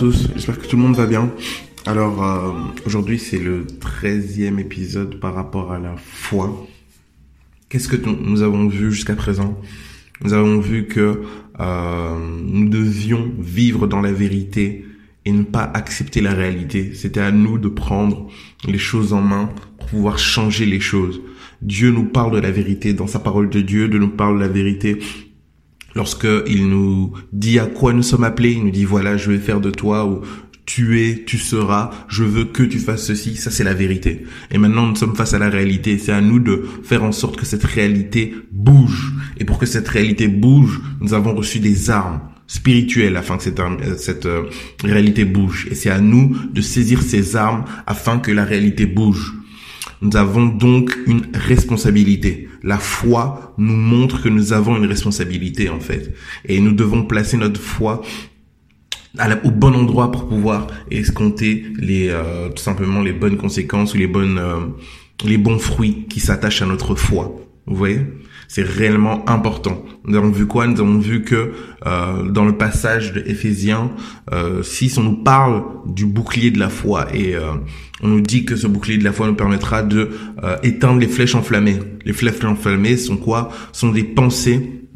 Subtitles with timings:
[0.00, 1.30] tous, j'espère que tout le monde va bien.
[1.84, 2.52] Alors euh,
[2.86, 6.66] aujourd'hui c'est le 13e épisode par rapport à la foi.
[7.68, 9.60] Qu'est-ce que nous avons vu jusqu'à présent?
[10.22, 11.20] Nous avons vu que
[11.60, 14.86] euh, nous devions vivre dans la vérité
[15.26, 16.94] et ne pas accepter la réalité.
[16.94, 18.30] C'était à nous de prendre
[18.66, 21.20] les choses en main pour pouvoir changer les choses.
[21.60, 24.44] Dieu nous parle de la vérité dans sa parole de Dieu, de nous parle de
[24.44, 24.98] la vérité
[25.94, 29.38] lorsque il nous dit à quoi nous sommes appelés, il nous dit voilà, je vais
[29.38, 30.20] faire de toi ou
[30.66, 34.24] tu es, tu seras, je veux que tu fasses ceci, ça c'est la vérité.
[34.52, 37.36] Et maintenant nous sommes face à la réalité, c'est à nous de faire en sorte
[37.36, 39.12] que cette réalité bouge.
[39.38, 43.60] Et pour que cette réalité bouge, nous avons reçu des armes spirituelles afin que cette,
[43.60, 43.82] euh,
[44.26, 44.42] euh,
[44.84, 45.68] réalité bouge.
[45.70, 49.34] Et c'est à nous de saisir ces armes afin que la réalité bouge.
[50.02, 52.48] Nous avons donc une responsabilité.
[52.62, 56.14] La foi nous montre que nous avons une responsabilité en fait.
[56.44, 58.02] Et nous devons placer notre foi
[59.44, 64.06] au bon endroit pour pouvoir escompter les euh, tout simplement les bonnes conséquences ou les
[64.06, 64.60] bonnes euh,
[65.24, 67.36] les bons fruits qui s'attachent à notre foi.
[67.66, 68.00] Vous voyez?
[68.52, 69.80] C'est réellement important.
[70.04, 70.66] Nous avons vu quoi?
[70.66, 71.52] Nous avons vu que
[71.86, 73.92] euh, dans le passage de Éphésiens
[74.32, 77.52] euh, 6, on nous parle du bouclier de la foi et euh,
[78.02, 80.10] on nous dit que ce bouclier de la foi nous permettra de
[80.42, 81.78] euh, éteindre les flèches enflammées.
[82.04, 83.52] Les flèches enflammées sont quoi?
[83.70, 84.88] Sont des pensées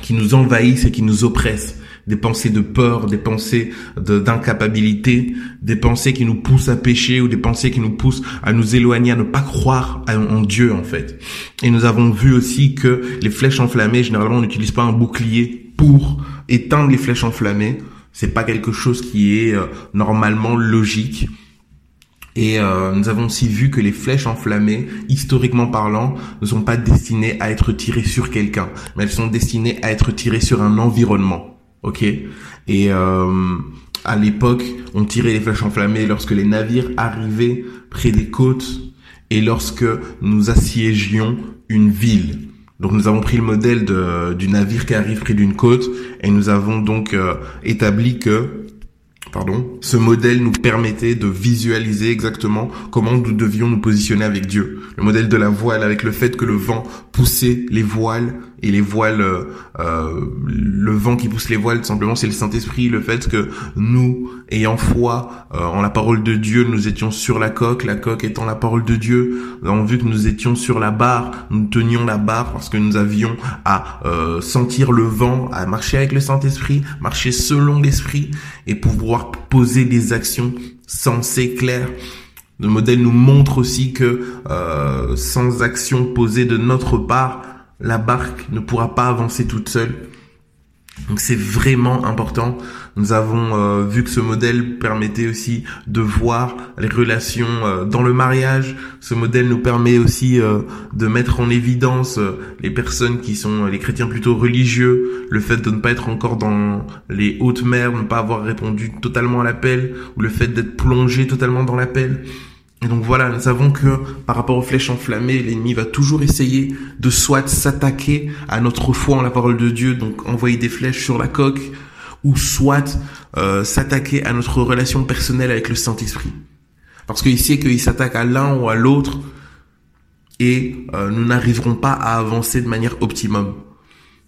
[0.00, 1.81] qui nous envahissent et qui nous oppressent.
[2.06, 7.28] Des pensées de peur, des pensées d'incapacité, des pensées qui nous poussent à pécher ou
[7.28, 10.82] des pensées qui nous poussent à nous éloigner, à ne pas croire en Dieu en
[10.82, 11.20] fait.
[11.62, 15.72] Et nous avons vu aussi que les flèches enflammées, généralement on n'utilise pas un bouclier
[15.76, 17.78] pour éteindre les flèches enflammées.
[18.12, 21.28] C'est pas quelque chose qui est euh, normalement logique.
[22.34, 26.76] Et euh, nous avons aussi vu que les flèches enflammées, historiquement parlant, ne sont pas
[26.76, 30.78] destinées à être tirées sur quelqu'un, mais elles sont destinées à être tirées sur un
[30.78, 31.51] environnement.
[31.82, 33.58] Ok Et euh,
[34.04, 38.80] à l'époque, on tirait les flèches enflammées lorsque les navires arrivaient près des côtes
[39.30, 39.84] et lorsque
[40.20, 41.36] nous assiégions
[41.68, 42.48] une ville.
[42.80, 45.88] Donc nous avons pris le modèle de, du navire qui arrive près d'une côte
[46.20, 48.62] et nous avons donc euh, établi que
[49.32, 54.82] pardon, ce modèle nous permettait de visualiser exactement comment nous devions nous positionner avec Dieu.
[54.96, 56.82] Le modèle de la voile avec le fait que le vent
[57.12, 62.14] poussait les voiles et les voiles, euh, le vent qui pousse les voiles, tout simplement,
[62.14, 62.88] c'est le Saint-Esprit.
[62.88, 67.38] Le fait que nous, ayant foi euh, en la parole de Dieu, nous étions sur
[67.38, 69.58] la coque, la coque étant la parole de Dieu.
[69.62, 72.76] Nous avons vu que nous étions sur la barre, nous tenions la barre parce que
[72.76, 78.30] nous avions à euh, sentir le vent, à marcher avec le Saint-Esprit, marcher selon l'Esprit
[78.66, 80.54] et pouvoir poser des actions
[80.86, 81.88] sensées, claires.
[82.60, 87.42] Le modèle nous montre aussi que euh, sans action posée de notre part,
[87.82, 89.92] la barque ne pourra pas avancer toute seule.
[91.08, 92.58] Donc c'est vraiment important.
[92.96, 98.02] Nous avons euh, vu que ce modèle permettait aussi de voir les relations euh, dans
[98.02, 98.76] le mariage.
[99.00, 100.60] Ce modèle nous permet aussi euh,
[100.92, 102.20] de mettre en évidence
[102.60, 106.36] les personnes qui sont les chrétiens plutôt religieux, le fait de ne pas être encore
[106.36, 110.76] dans les hautes mers, ne pas avoir répondu totalement à l'appel, ou le fait d'être
[110.76, 112.24] plongé totalement dans l'appel.
[112.82, 116.74] Et donc voilà, nous savons que par rapport aux flèches enflammées, l'ennemi va toujours essayer
[116.98, 121.04] de soit s'attaquer à notre foi en la parole de Dieu, donc envoyer des flèches
[121.04, 121.60] sur la coque,
[122.24, 122.98] ou soit
[123.36, 126.32] euh, s'attaquer à notre relation personnelle avec le Saint-Esprit.
[127.06, 129.20] Parce qu'il sait qu'il s'attaque à l'un ou à l'autre,
[130.40, 133.54] et euh, nous n'arriverons pas à avancer de manière optimum.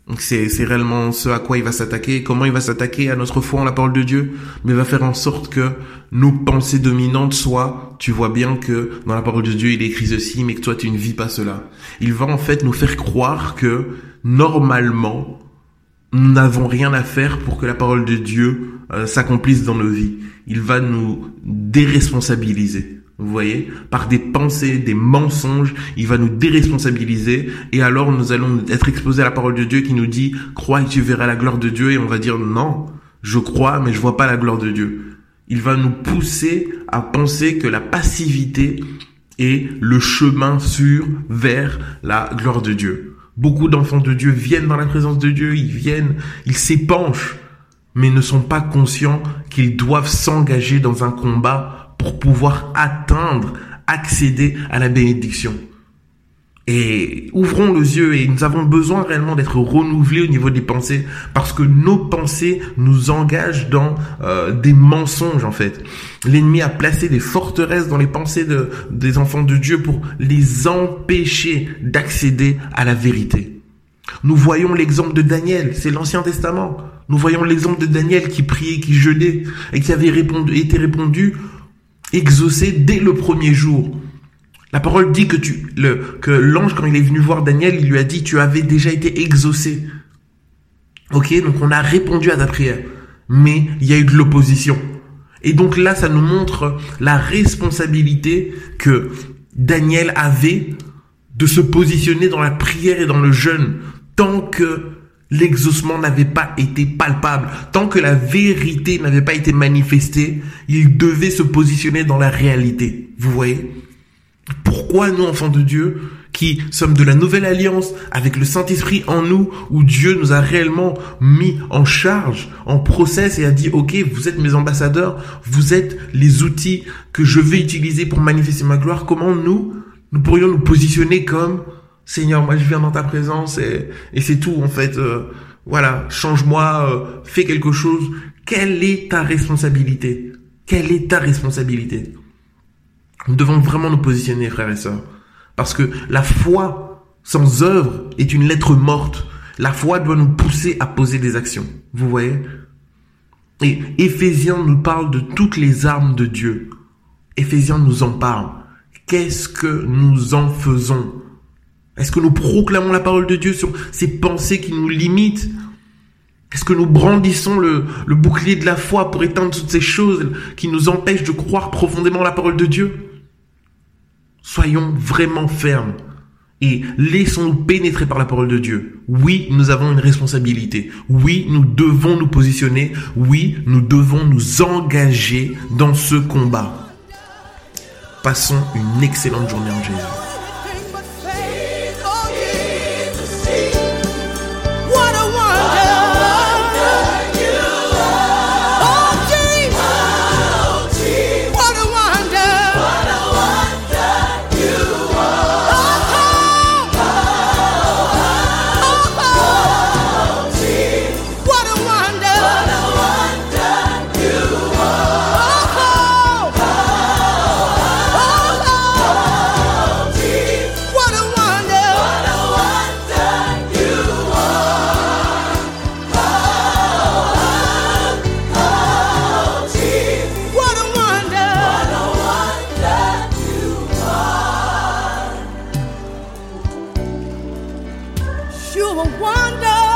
[0.08, 3.16] Donc c'est c'est réellement ce à quoi il va s'attaquer, comment il va s'attaquer à
[3.16, 4.32] notre foi en la parole de Dieu,
[4.64, 5.70] mais il va faire en sorte que
[6.12, 9.86] nos pensées dominantes soient, tu vois bien que dans la parole de Dieu il est
[9.86, 11.70] écrit ceci, mais que toi tu ne vis pas cela.
[12.00, 15.38] Il va en fait nous faire croire que normalement
[16.12, 19.88] nous n'avons rien à faire pour que la parole de Dieu euh, s'accomplisse dans nos
[19.88, 20.18] vies.
[20.46, 23.00] Il va nous déresponsabiliser.
[23.19, 28.64] Vous voyez Par des pensées, des mensonges, il va nous déresponsabiliser et alors nous allons
[28.69, 31.37] être exposés à la parole de Dieu qui nous dit crois et tu verras la
[31.37, 32.87] gloire de Dieu et on va dire non,
[33.22, 35.19] je crois mais je vois pas la gloire de Dieu.
[35.46, 38.82] Il va nous pousser à penser que la passivité
[39.38, 43.16] est le chemin sûr vers la gloire de Dieu.
[43.37, 46.16] Beaucoup d'enfants de Dieu viennent dans la présence de Dieu, ils viennent,
[46.46, 47.37] ils s'épanchent,
[47.94, 53.54] mais ne sont pas conscients qu'ils doivent s'engager dans un combat pour pouvoir atteindre,
[53.86, 55.54] accéder à la bénédiction.
[56.66, 61.06] Et ouvrons les yeux et nous avons besoin réellement d'être renouvelés au niveau des pensées
[61.34, 65.82] parce que nos pensées nous engagent dans euh, des mensonges en fait.
[66.24, 70.66] L'ennemi a placé des forteresses dans les pensées de, des enfants de Dieu pour les
[70.66, 73.60] empêcher d'accéder à la vérité.
[74.22, 76.78] Nous voyons l'exemple de Daniel, c'est l'Ancien Testament.
[77.10, 79.42] Nous voyons l'exemple de Daniel qui priait, qui jeûnait
[79.74, 81.34] et qui avait répondu, été répondu,
[82.16, 83.96] exaucé dès le premier jour.
[84.72, 87.88] La parole dit que tu, le, que l'ange, quand il est venu voir Daniel, il
[87.88, 89.87] lui a dit, tu avais déjà été exaucé.
[91.12, 92.78] Ok, donc on a répondu à ta prière.
[93.28, 94.76] Mais il y a eu de l'opposition.
[95.43, 99.11] Et donc là, ça nous montre la responsabilité que
[99.55, 100.70] Daniel avait
[101.37, 103.76] de se positionner dans la prière et dans le jeûne
[104.16, 104.94] tant que
[105.31, 111.31] l'exaucement n'avait pas été palpable, tant que la vérité n'avait pas été manifestée, il devait
[111.31, 113.11] se positionner dans la réalité.
[113.19, 113.71] Vous voyez?
[114.62, 119.23] Pourquoi nous, enfants de Dieu, qui sommes de la nouvelle alliance avec le Saint-Esprit en
[119.23, 123.97] nous, où Dieu nous a réellement mis en charge, en process et a dit, OK,
[124.12, 128.76] vous êtes mes ambassadeurs, vous êtes les outils que je vais utiliser pour manifester ma
[128.76, 129.75] gloire, comment nous,
[130.12, 131.62] nous pourrions nous positionner comme,
[132.06, 133.90] Seigneur, moi je viens dans ta présence et,
[134.20, 135.30] c'est tout, en fait, euh,
[135.66, 138.10] voilà, change-moi, euh, fais quelque chose.
[138.46, 140.32] Quelle est ta responsabilité?
[140.66, 142.12] Quelle est ta responsabilité?
[143.26, 145.02] Nous devons vraiment nous positionner, frères et sœurs.
[145.56, 149.26] Parce que la foi sans œuvre est une lettre morte.
[149.58, 151.66] La foi doit nous pousser à poser des actions.
[151.94, 152.38] Vous voyez?
[153.62, 156.70] Et Éphésiens nous parle de toutes les armes de Dieu.
[157.36, 158.50] Éphésiens nous en parle.
[159.06, 161.24] Qu'est-ce que nous en faisons?
[161.96, 165.49] Est-ce que nous proclamons la parole de Dieu sur ces pensées qui nous limitent?
[166.52, 170.69] Est-ce que nous brandissons le, bouclier de la foi pour éteindre toutes ces choses qui
[170.69, 173.11] nous empêchent de croire profondément la parole de Dieu?
[174.41, 175.94] Soyons vraiment fermes
[176.61, 179.00] et laissons-nous pénétrer par la parole de Dieu.
[179.08, 180.90] Oui, nous avons une responsabilité.
[181.08, 182.93] Oui, nous devons nous positionner.
[183.17, 186.88] Oui, nous devons nous engager dans ce combat.
[188.23, 190.33] Passons une excellente journée en Jésus.
[238.75, 239.93] you a wonder.